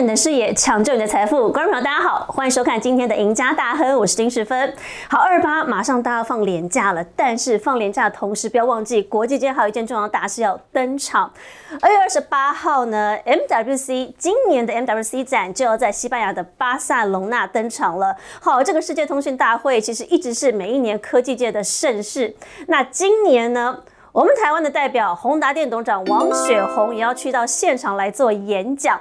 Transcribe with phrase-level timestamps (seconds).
[0.00, 1.50] 你的视野，抢救你的财富。
[1.50, 4.72] 观众朋友，大家好，欢迎收看今天的赢家大亨，我是丁世芬。
[5.10, 11.28] 好，二八马上大家放年假了，但是放年假的同时，不要忘记国际间还有一件重要大事要登场。
[11.80, 18.14] 二月二十八号呢，MWC 今年的 MWC 展就要在西班牙的巴塞隆纳登场了。
[18.40, 22.36] 好，这个世界通讯大会其实一直是每一年科技界的盛事。
[22.68, 23.80] 那今年呢？
[24.10, 28.98] 我们台湾的代表宏达电董事长王雪红也要去到现场来做演讲。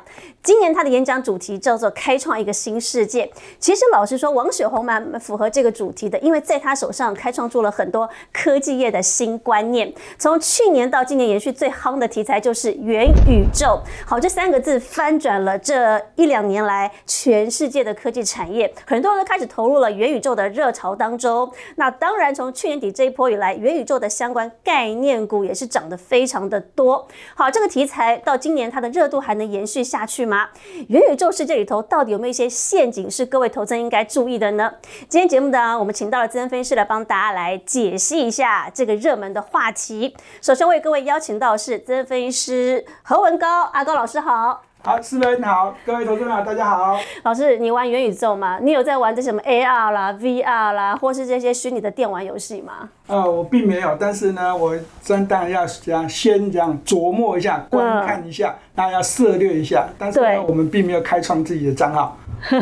[0.48, 3.30] 今年他的演讲主题叫做“开创一个新世界”。
[3.60, 9.94] 其实老实说，王雪红蛮符合这个主题的，因为在他手上开创出了很多科技业的新观念。
[10.18, 13.78] 从去年到今年，延续最夯的题材就是元宇宙。
[14.05, 21.52] 好，这三个字翻转了这一两年来全世界的科技产业，很多人都开始投入了元宇宙的热潮当中。
[21.76, 27.05] 那当然，从去年底这一波以来，元宇宙的相关概念股也是涨得非常的多。
[27.36, 30.37] 好，这个题材到今年它的热度还能延续下去吗？
[30.90, 34.74] 元宇宙世界里头到底有没有一些陷阱是各位投资人应该注意的呢？
[35.07, 40.15] 今天节目呢，我们请到了资深分析师来帮大家来解析一下这个热门的话题。
[40.41, 44.66] 首先为各位邀请到是资深分析师何文高阿高老师好。
[44.88, 46.98] 好，四人好，各位投资者大家好。
[47.24, 48.57] 老师，你玩元宇宙吗？
[48.62, 52.88] 你有在玩这什么 AR 啦、VR 啦，或是这些虚拟的电玩游戏吗？
[53.08, 59.85] 呃，我并没有，但是呢，我真当然要这样先这样琢磨一下、观看一下，当然要涉略一下。
[59.99, 62.15] 但是呢，我们并没有开创自己的账号。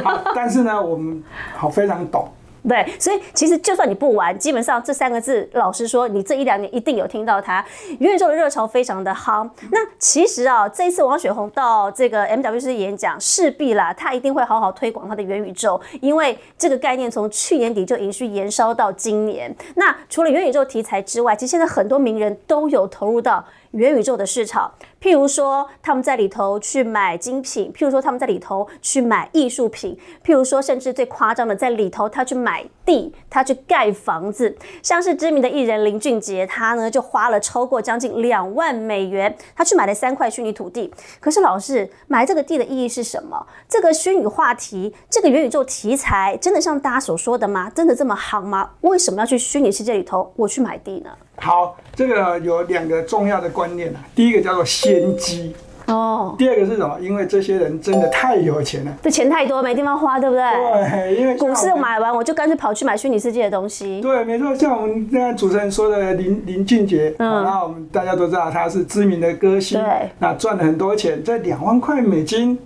[0.03, 1.23] 好， 但是呢，我们
[1.55, 2.27] 好非常懂。
[2.67, 7.63] 对，所以其实就算你不玩，基本上这三个字，老实说，你这一两年一定有听到它。
[7.99, 9.49] 元宇宙的热潮非常的夯。
[9.71, 19.55] 那其实啊，这一次王雪红到这个 MWC 演讲，势必啦，他一定会好好推广他的元宇宙，因为这个概念从去年底就延续延烧到今年。
[19.75, 23.45] 那除了元宇宙题材之外，其实现在很多名人都有投入到。
[23.75, 34.55] 元宇宙的市场，譬如说他们在里头去买精品，譬如说他们在里头去买艺术品，譬如说甚至最夸张的，在里头他去买地，他去盖房子。
[34.81, 40.93] 像是知名的艺人林俊杰，他呢就花了超过将近两万美元，他去买了三块虚拟土地。
[41.19, 43.45] 可是老师买这个地的意义是什么？
[43.67, 47.69] 这个虚拟话题，这个元宇宙题材，真的像大家所说的吗？
[47.75, 48.71] 真的这么夯吗？
[48.81, 51.09] 为什么要去虚拟世界里头我去买地呢？
[51.37, 54.03] 好，这个有两个重要的观念啊。
[54.15, 55.53] 第一个叫做先机
[55.87, 56.97] 哦，第二个是什么？
[56.99, 60.43] 因为这些人真的太有钱了，这钱太多没地方花，对不对？
[60.43, 64.01] 对，因为股市买完，我就干脆跑去买虚拟世界的东西。
[64.01, 72.57] 对，没错，像我们刚才主持人说的林林俊杰，嗯，那我们大家都知道他是知名的歌星，对，那赚了很多钱，在两万块美金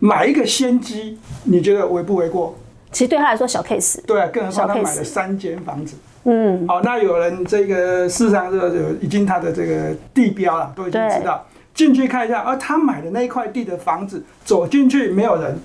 [0.00, 2.56] 买一个先机，你觉得为不为过？
[2.90, 5.94] 其实对他来说小 case，对，更何况他买了三间房子。
[6.24, 15.58] 嗯，好，那有人这个市场这个已经他的这个地标了，都已经知道，进去看一下，而他买的那一块地的房子，走进去没有人。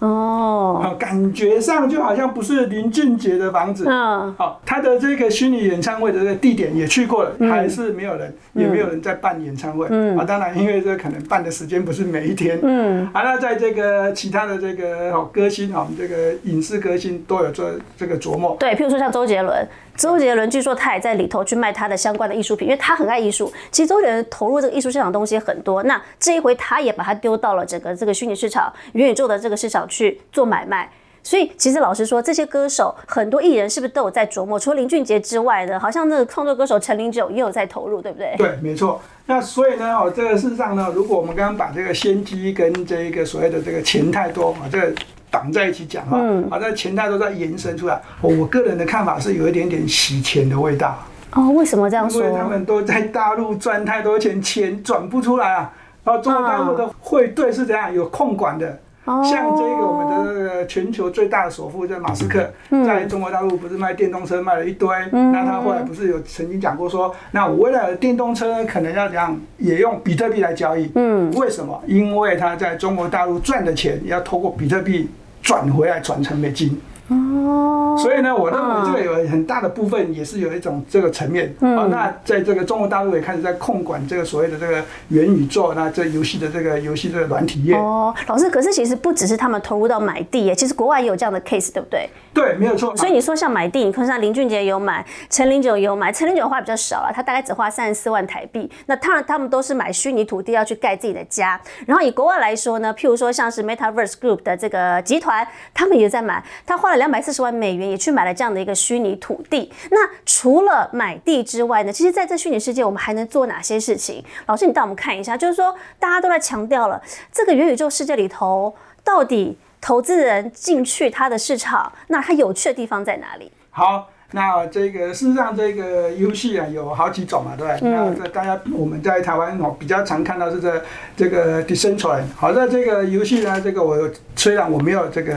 [0.00, 3.84] 哦，感觉上就好像不是林俊杰的房子。
[3.88, 9.86] 嗯，好，他的这个虚拟演唱会的这个地点也去过了，还是没有人，也没有人在办演唱会。
[9.90, 12.58] 嗯，啊，当然，因为这可能办的时间不是每一天。
[12.64, 18.56] 嗯，啊，那在这个其他的这个哦歌星哦，这个影视歌星都有做这个琢磨。
[18.58, 19.64] 对，譬如说像周杰伦。
[19.96, 23.52] 周杰伦据说他也在里头去卖他的相关的艺术品，因为他很爱艺术。
[23.70, 30.90] 其实周杰伦投入这个艺术市场东西很多，那这一回他也把它丢到了整个这个虚拟市场、元宇宙的这个市场去做买卖。
[31.22, 34.58] 所以其实老实说，这些歌手很多艺人是不是都有在琢磨？
[34.58, 38.34] 除了林俊杰之外的，好像那个创作歌手陈零九也有在投入，对不对？
[38.36, 39.00] 对，没错。
[39.26, 44.92] 那所以呢，哦，这个事实上呢，如果我们刚刚把这个先机跟这一个所谓的这个钱太多啊，这个。
[45.32, 46.18] 绑在一起讲哈，
[46.50, 48.00] 好，在钱袋都在延伸出来。
[48.20, 50.96] 我个人的看法是有一点点洗钱的味道。
[51.32, 52.22] 哦，为什么这样说？
[52.22, 55.72] 因为他们都在大陆赚太多钱，钱转不出来啊。
[56.04, 57.92] 然后中国大陆的汇兑是怎样？
[57.92, 58.78] 有控管的。
[59.04, 62.48] 像这个我们的这个全球最大的首富，在马斯克，
[62.86, 70.88] 在中国大陆不是卖电动车卖了一堆，那他后来不是有曾经讲过说，那我为了电动车可能要怎样，也用比特币来交易。
[70.94, 71.82] 嗯，为什么？
[71.88, 75.10] 因为他在中国大陆赚的钱要透过比特币。
[75.42, 76.80] 转回来转成美金。
[77.12, 81.86] 哦，所以呢，我认为这个有很大的部分也是有一种这个层面啊。
[81.90, 88.14] 那在这个中国大陆也开始在控管这个所谓的这个元宇宙，那这游戏的这个游戏的软体业哦。
[88.26, 92.08] 老师，可是其实不只是他们投入到买地耶，其实国外也有这样的 case，对不对？
[92.34, 92.96] 对，没有错。
[92.96, 98.70] 所以你说像买地，你看像林俊杰有买，陈林九有买，陈林九花比较少啊，他大概只花三十四万台币。
[98.86, 101.60] 那当然他们都是买虚拟土地要去盖自己的家。
[101.86, 109.72] 然后以国外来说呢，譬如说像是 MetaVerse Group 的这个集团，他们也在买，他花了两百四十万美元也去买了这样的一个虚拟土地。
[109.90, 114.24] 那除了买地之外呢，其实在这虚拟世界我们还能做哪些事情？
[114.46, 117.02] 老师，你带我们看一下，就是说大家都在强调了
[117.32, 118.72] 这个元宇宙世界里头。
[119.04, 123.50] 到底投资人进去它的市场，那它有趣的地方在哪里？
[123.72, 124.08] 好。
[124.34, 127.90] 那这个事实上，这个游戏啊有好几种嘛，对不对？
[127.90, 130.82] 那这大家我们在台湾哦比较常看到是这
[131.14, 132.22] 这个 decently。
[132.34, 135.34] 好在这个游戏呢，这个我虽然我没有这个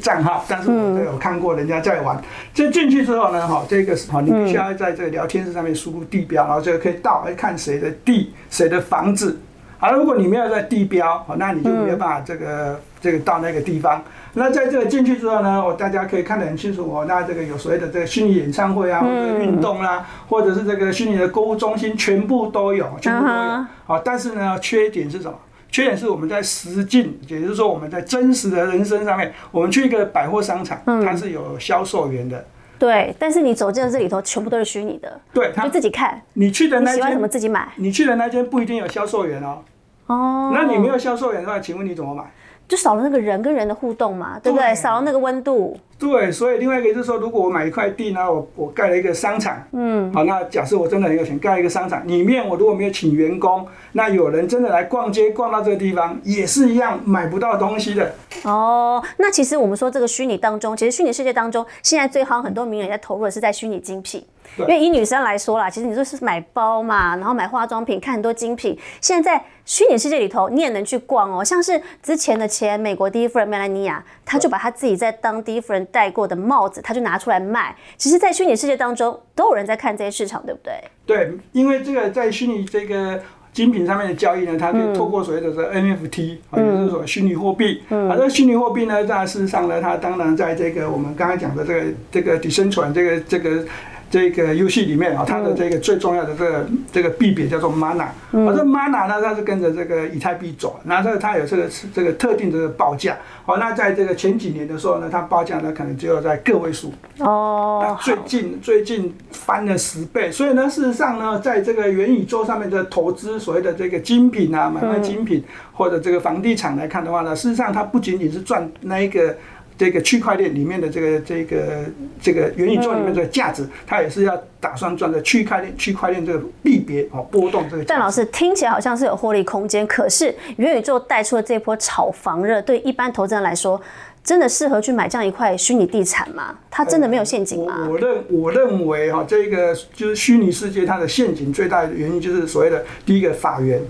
[0.00, 2.22] 账号，但是我都有看过人家在玩。
[2.54, 9.36] 这进去之后呢，哈，这个哈，你必须要在这个聊天室上面输入地标，然后这个可以到来看谁的地、谁的房子。
[9.78, 14.00] 好了，如果你没有在地标，好，那你就没有办法这个这个到那个地方。
[14.34, 17.04] 那在这个进去之后呢，我大家可以看得很清楚哦。
[17.08, 23.66] 那这个有所谓的这个虚拟演唱会啊，或者运动啦，或者是这个虚拟的购物中心，全部都有，全部都有。
[23.86, 25.36] 好，但是呢，缺点是什么？
[25.70, 32.42] 缺点是我们在实境，也就是说我们在真实的人生上面，我们去一个百货商场，它是有销售员的。
[32.78, 35.20] 对，但是你走进了这里头，全部都是虚拟的。
[35.32, 36.22] 对，就自己看。
[36.34, 37.68] 你去的那间什么自己买？
[37.76, 39.58] 你去的那间不一定有销售员哦。
[40.06, 40.52] 哦。
[40.54, 42.22] 那你没有销售员的话，请问你怎么买？
[42.68, 44.74] 就少了那个人跟人的互动嘛，对不对？
[44.74, 45.76] 少了那个温度。
[45.98, 58.14] 对，所以另外一个就是说，如果我买一块地呢，我我盖了一个商场，嗯，好，那假设我真的很有钱，盖一个商场，里面我如果没有请员工，那有人真的来逛街逛到这个地方，也是一样买不到东西的。
[58.44, 64.22] 哦，那其实我们说这个虚拟当中，其实虚拟世界当中，现在最好很多名人在投入的是在虚拟精品。
[64.58, 68.76] 因为以女生来说啦，其实你就是买包嘛，然后买化妆品，看很多精品。
[69.00, 71.44] 现在在虚拟世界里头，你也能去逛哦。
[71.44, 77.74] 像是之前的前美国第一夫人梅兰妮亚，她就把她自己在当第一夫人戴过的帽子，她就拿出来卖。
[77.96, 80.72] 其实，在虚拟世界当中，都有人在看这些市场，对不对？
[81.06, 83.20] 对，因为这个在虚拟这个
[83.52, 87.82] 精品上面的交易呢，它可以透过所谓的这 NFT，啊，也就是说虚拟货币。
[87.90, 93.64] 啊，这虚拟货币呢，在事实上呢，它当然在这个我们刚才讲的这个这个底生存这个这个。
[94.10, 103.18] 这个游戏里面啊，它的这个最重要的这个这个币别叫做 mana，而这 mana 呢，它是跟着这个以太币走，那这它有这个这个特定的报价。
[103.44, 106.92] 好，那在这个前几年的时候呢，它报价呢可能就要在个位数。
[107.18, 107.98] 哦。
[108.00, 119.36] 最近最近翻了十倍，所以呢，事实上呢，在这个元宇宙上面的投资，所谓的这个精品啊，买卖精品或者这个房地产来看的话呢，事实上它不仅仅是赚那一个。
[119.78, 121.84] 这个区块链里面的这个这个
[122.20, 127.84] 这个元宇宙里面的价值，它也是要打算赚的区块链区块链这个币别哦波动这个。
[127.84, 133.80] 但老师听起来好像是有获利空间，可是元宇宙带出的这波炒房热，对一般投资人来说，
[134.24, 136.58] 真的适合去买这样一块虚拟地产吗？
[136.68, 137.86] 它真的没有陷阱吗？
[137.88, 143.80] 我认我认为哈，这个就是虚拟世界它的陷阱最大的原因就是所谓的第一个法源，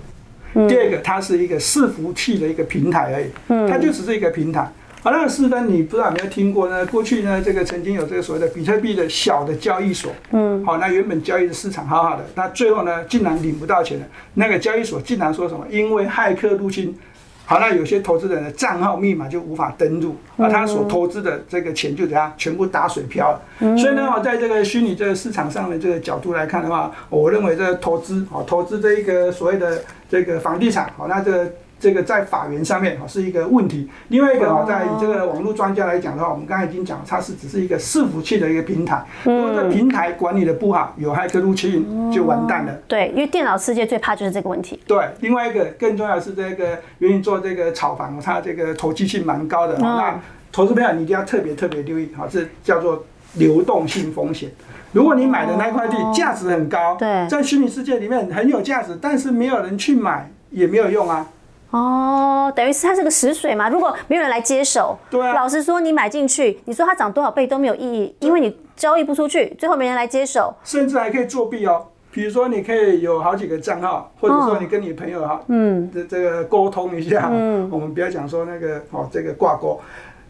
[0.67, 4.71] 第二个它是一个伺服器的一个平台而已，它就只是一个平台。
[5.01, 6.85] 好，那个四分你不知道有没有听过呢？
[6.87, 14.05] 过去呢，这个曾经有这个所谓的比特币的小的交易所，嗯，好，那原本交易的市场好好的，那最后呢，竟然领不到钱了。
[14.33, 15.65] 那个交易所竟然说什么？
[15.69, 16.93] 因为骇客入侵，
[17.45, 23.41] 好，那有些投资人的账号密码就无法登录，而他所投资的这个钱就怎样，全部打水漂了。
[23.59, 31.49] 嗯所以呢，我在这个虚拟这个市场上的这个角度来看的话，我认为这个投资，好，投资这一个所谓的这个房地产，好，那这个。
[31.79, 33.89] 这个在法源上面哈是一个问题。
[34.09, 39.03] 另外一个哈，在以这个网络专家来讲的话，我们刚才已经讲，它是只是一个伺服器的一个平台。
[39.23, 42.73] 如果这平台管理的不好，有害客入侵就完蛋了。
[42.87, 44.79] 对，因为电脑世界最怕就是这个问题。
[44.85, 49.77] 对，另外一个更重要的是这个愿意做这个炒房，它这个投机性蛮高的。
[49.77, 50.19] 那
[50.51, 54.49] 投资朋友你一定要特别特别留意哈，这叫做流动性风险。
[54.91, 61.27] 如果你买的那块地价值很高，对，在虚拟世界里面很有价值，但是没有人去买也没有用啊。
[61.71, 63.69] 哦，等于是它是个死水嘛？
[63.69, 65.33] 如果没有人来接手，对啊。
[65.33, 70.51] 老实说，你买进去，你说它涨多少倍都没有意义，因为你交易不出去，最后没人来接手。
[70.63, 79.79] 甚至还可以作弊哦，比如说你可以有好几个账号，或者说你跟你朋友哈，嗯，这这个沟通一下，嗯，我们不要讲说那个哦，这个挂钩，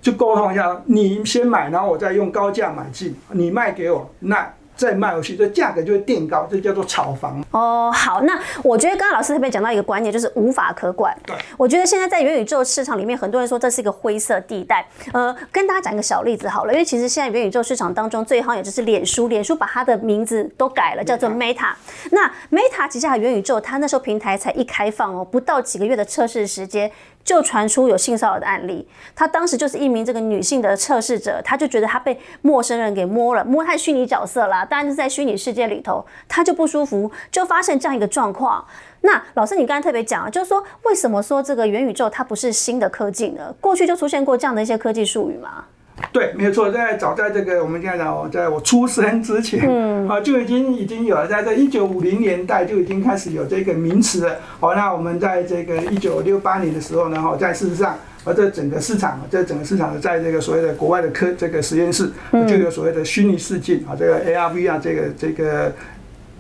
[0.01, 4.45] 就沟通一下，你先买，然后我再用高价买进，你卖给我，那。
[4.79, 7.43] 再卖回去，这价格就会垫高，这叫做炒房。
[7.51, 11.13] 哦，好，那我觉得刚刚老师特别讲到一个观念，就是无法可管。
[11.25, 14.87] 对，我觉得现在在元宇宙市场里面，很多人说这是一个灰色地带。
[15.11, 21.73] 呃，跟大家讲一个小例子好了，因为其实现在元宇宙市场当中最好也就是脸书，脸书把它的名字都改了，叫做 Meta。
[22.11, 26.89] 那 Meta 旗下的元宇宙，它那时候平台才一开放哦，不到几个月的测试时间。
[27.29, 38.65] 就传出有性骚扰的案例，她当时就是一名这个女性的测试者，她就觉得她被陌生人给摸了，摸她虚拟角色啦，当然是在虚拟世界里头，她就不舒服，就发现这样一个状况。
[39.01, 43.53] 那老师，你刚才特别讲啊，就是说为什么说这个元宇宙它不是新的科技呢？
[43.61, 45.65] 过去就出现过这样的一些科技术语吗？
[46.11, 54.35] 对，没有错，在早在这个我们现在讲，在我出生之前，嗯，啊，就已经已经有了，在这一九五零年代就已经开始有这个名词了。
[54.59, 62.09] 好，那我们在这个一九六八年的时候呢，哈，在事实上，而这整个市场，这整个市场的在这个所谓的国外的科这个实验室，
[62.47, 65.71] 就有所谓的虚拟世界啊，这个 ARV 啊这个这个。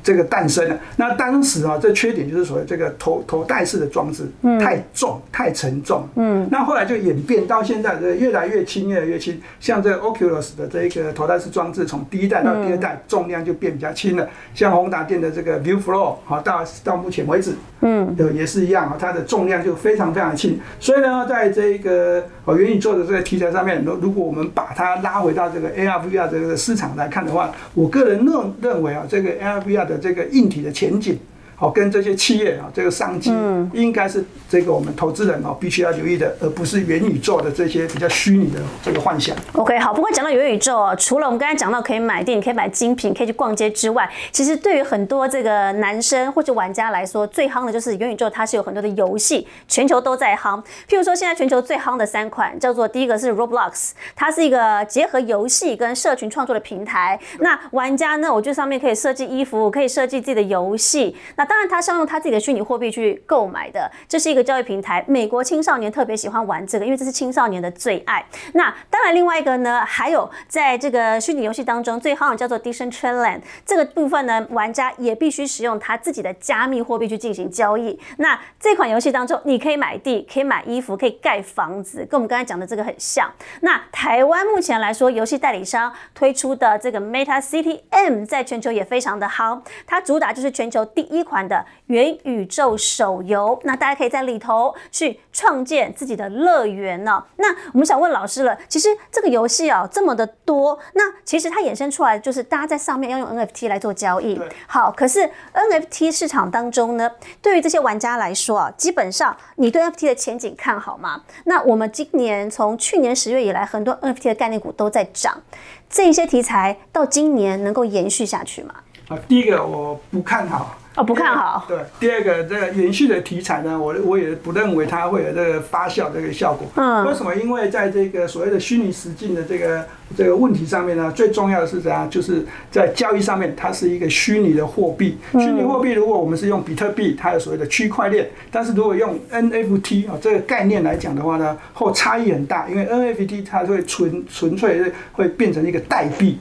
[0.01, 4.27] 这个诞生了，那当时啊，这缺点就是所谓这个头头戴式的装置
[4.59, 6.07] 太重、太沉重。
[6.15, 9.39] 嗯，那后来就演变到现在，这越来越轻，越来越轻。
[9.59, 14.27] 像这个 Oculus 的这个头戴式装置，从第一代到第二代，重量就变比较轻了。
[14.53, 20.59] 像宏达电的这个 View Flow，好到到目前为止，嗯，也是一样啊，它的重量就非常非常轻。
[20.79, 31.17] 所以呢，在这个哦元宇宙的这个题材上面，如如果我们把它拉回到这个 AR、VR 这个市场来看的话，我个人认认为啊，这个 AR、VR 的这个硬体的前景。
[31.59, 33.31] 好，跟这些企业啊，这个商机
[33.73, 39.35] 应该是这个我们投资人啊必须要留意的，而不是元宇宙的这些比较虚拟的这个幻想。
[39.51, 39.93] OK，好。
[39.93, 50.63] 不过讲到元宇宙啊，除了我们刚才讲到可以买电影、可以买精品、可以去逛街之外，其实对于很多这个男生或者玩家来说，最夯的就是元宇宙，它是有很多的游戏，全球都在夯。
[50.87, 57.19] 譬如说，现在全球最夯的三款叫做第一个是 Roblox，它是一个结合游戏跟社群创作的平台。
[57.39, 61.13] 那玩家呢，我觉得上面可以设计衣服，可以设计自己的游戏。
[61.35, 65.03] 那当然，他是要用他自己的虚拟货币去购买的，这是一个交易平台。
[65.07, 68.23] 美国青少年特别喜欢玩这个，因为这是青少年的最爱。
[68.53, 77.99] 那当然，另外一个呢，还有在这个虚拟游戏当中最好叫做 Decentraland 这个部分呢，玩家也必须使用他自己的加密货币去进行交易。
[78.17, 83.27] 那这款游戏当中，你可以买地，可以买衣服，可以盖房子，跟我们刚才讲的这个很像。
[83.61, 91.65] 那台湾目前来说，游戏代理商推出的这个 Meta City M 在全球也非常的好，它主打就是全球第一款的。
[91.87, 97.23] 元宇宙手游，那大家可以在里头去创建自己的乐园呢。
[97.37, 104.39] 那我们想问老师了，其实这个游戏啊这么的多，那其实它衍生出来就是大家在上面要用 NFT 来做交易。
[104.67, 107.09] 好，可是 NFT 市场当中呢，
[107.41, 111.23] 对于这些玩家来说啊，基本上你对 NFT 的前景看好吗？
[111.45, 115.41] 那我们今年从去年十月以来，很多 NFT 的概念股都在涨，
[115.89, 118.75] 这些题材到今年能够延续下去吗？
[119.07, 120.77] 啊，第一个我不看好。
[120.99, 121.63] 哦，不看好。
[121.65, 126.67] 对，第二个这个延续的题材呢，我我也不认为它会有这个发酵这个效果。
[126.75, 127.05] 嗯。
[127.05, 127.33] 为什么？
[127.35, 129.85] 因为在这个所谓的虚拟实境的这个
[130.17, 132.09] 这个问题上面呢，最重要的是怎样？
[132.09, 135.17] 就是在交易上面，它是一个虚拟的货币。
[135.31, 146.39] 虚拟货币，如果我们是用比特币，它有所谓的区块链；但是如果用 NFT 啊这个概念来讲的话呢，后差异很大，因为 NFT 它会纯纯粹会变成一个代币。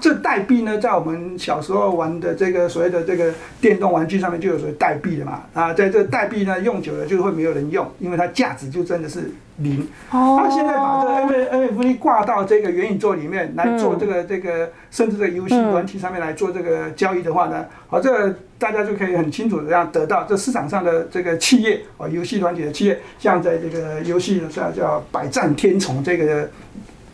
[0.00, 9.80] 这代币呢，在我们小时候玩的这个所谓的这个电动玩具上面就有所谓代币的嘛啊，在这代币呢用久了就会没有人用，因为它价值就真的是零。
[10.10, 26.48] 哦，他现在把这个 N N F T 挂到这个元宇宙里面来做这个这个，甚至在游戏软体上面来做这个交易的话呢，好，这个大家就可以很清楚的这样得到这市场上的这个企业啊，游戏软体的企业，像在这个游戏的叫叫百战天虫这个。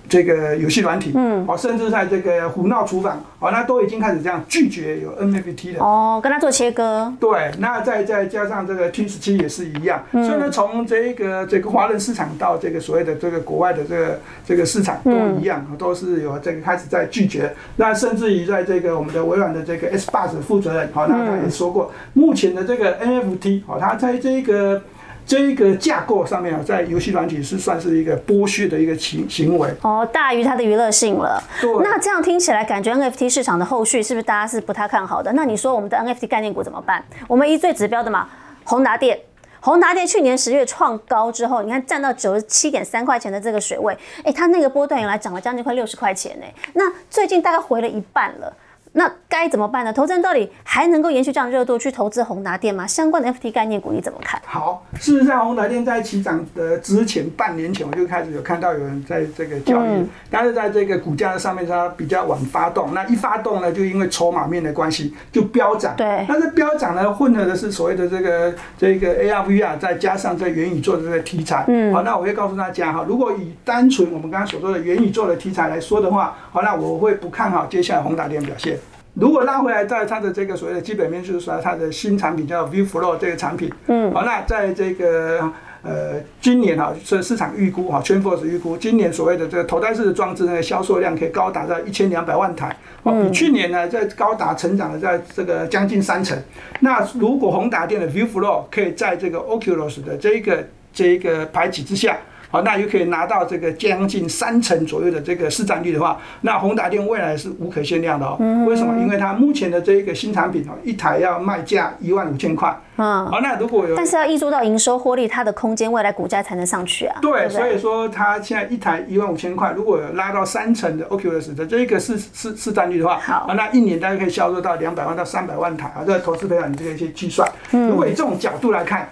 [0.08, 7.12] 这个游戏软体，嗯，哦，甚至在这个胡闹厨房，哦，那都已经开始这样拒绝有 NFT 的，哦，跟他做切割。
[7.18, 15.10] 对，那再再加上这个 T 十七也是一样，所以呢，从这个这个华人市场到这个所谓的这个国外的这个这个市场都
[15.40, 17.52] 一样，都是有这个开始在拒绝。
[17.76, 24.82] 那甚至于在这个我们的微软的这个 S b u s 负责人，好，那他也说过，目前的这个 NFT，好，他在这个。
[25.26, 31.42] 这一个架构上面啊，在游戏软体是算是一个剥削的一个行行为哦，大于它的娱乐性了。
[31.60, 35.32] 对，那这样听起来，感觉 NFT 市场的后续是不是大家是不太看好的？
[35.32, 37.04] 那你说我们的 NFT 概念股怎么办？
[37.26, 38.28] 我们一最指标的嘛，
[38.62, 39.18] 宏达电，
[39.58, 46.46] 宏达电去年十月创高之后，你看站到九十七点三块钱的这个水位，哎，它那个波段原来涨了将近快六十块钱呢。
[46.74, 48.56] 那最近大概回了一半了。
[48.96, 49.92] 那该怎么办呢？
[49.92, 52.86] 投资人到底还能够延续这样热度去投资宏达电吗？
[52.86, 54.40] 相关的 FT 概念股你怎么看？
[54.46, 65.94] 好，事实上宏达电在起涨的之前半年前我就开始有看到有人在这个交易，但是在这个股价的上面它比较晚发动，那一发动呢，就因为筹码面的关系就飙涨。
[65.94, 71.66] 对，但是飙涨呢，混合的是所谓的这个这个 ARVR，再加上这元宇宙的这个题材。
[71.68, 78.78] 嗯，好，那我会告诉大家哈，如果以单纯我们刚刚所说的元宇宙的题材来说的话，好，那我会不看好接下来宏达电表现。
[79.18, 85.50] 如果拉回来，在它的这个所谓的基本面，就是说它的新产品叫 View Flow 这个产品，嗯，好，那在这个
[85.82, 96.38] 呃今年哈，是市场预估哈 a n f o r e 预估今年所谓的这个头戴式的装置呢，销售量可以高达到一千两百万台，哦，比去年呢在高达成长了在这个将近三成。
[96.80, 102.18] 那如果宏达电的 View Flow 可以在这个 Oculus 的这一个这一个排挤之下。
[102.56, 108.36] 好，那又可以拿到这个将近三成左右的这个市占率的话，那宏达电未来是无可限量的哦。
[108.66, 108.98] 为什么？
[109.00, 112.74] 因为它目前的这一个新产品哦，一台要卖价一万五千块。
[112.98, 117.18] 嗯，好，那如果有，但是要溢出到营收获利，它的空间未来股价才能上去啊。
[117.20, 126.00] 对，所以说它现在一台一万五千块，如果有拉到三成的 OQS 的这一个市市市占率的话，好，那一年大概可以销售到两百万到三百万台啊。
[126.06, 129.06] 这个投资培养，你这个一些计算，嗯如果以这种角度来看，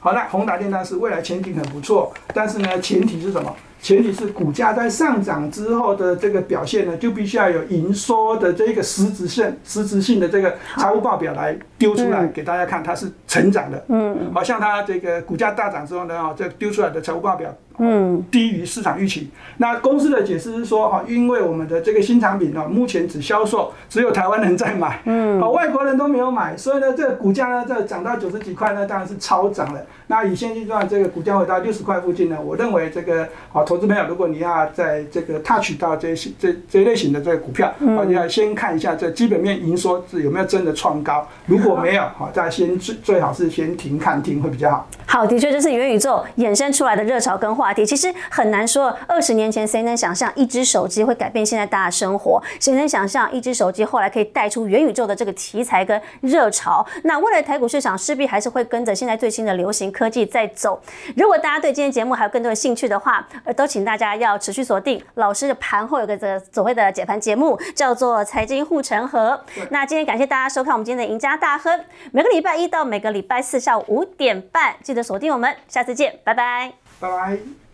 [0.00, 3.54] 好，那宏达电当是未来前景很不错，但是呢，前提是什么？
[3.80, 13.84] 前提是股价在上涨之后的这个表现呢，就必须要有营收的这个实质性、实质性的这个财务报表来丢出来给大家看，它是成长的。
[13.88, 17.54] 嗯，好像它这个股价大涨之后呢，哦，这丢出来的财务报表。
[17.78, 19.30] 嗯，低于市场预期。
[19.58, 29.80] 那公司的解释是说，哈，因为我们的这个新产品呢，目前只销售只有台湾人在买，嗯，好，外国人都没有买，所以呢，这个股价呢，这涨到九十几块呢，当然是超涨了。
[30.08, 44.88] 那以现阶段这个股价回到六十块附近呢，我认为这个好投资朋友，如果你要在这个 touch 到这些这这类型的这个股票，好，你要先看一下这基本面营收是有没有真的创高，如果没有，好，再先最最好是先停看停会比较好。
[45.06, 48.96] 好，的确就是元宇宙衍生出来的热潮跟话题，其实很难说。
[49.06, 52.40] 二十年前谁能想象一只手机会改变现在大家生活？
[52.60, 56.86] 谁能想象一只手机后来可以带出元宇宙的这个题材跟热潮？
[57.04, 60.80] 那未来台股市场势必还是会跟着现在最新的流行科技在走。
[61.16, 69.40] 如果大家对今天节目还有更多的兴趣的话，呃，都请大家要持续锁定老师的盘后有个这所谓的解盘节目，叫做财经护城河。
[69.70, 71.80] 那今天感谢大家收看我们今天的赢家大亨，
[72.12, 74.98] 每个礼拜一到每个礼拜四下午五点半记得。
[75.08, 77.67] 锁定我们，下次见，拜拜，拜拜。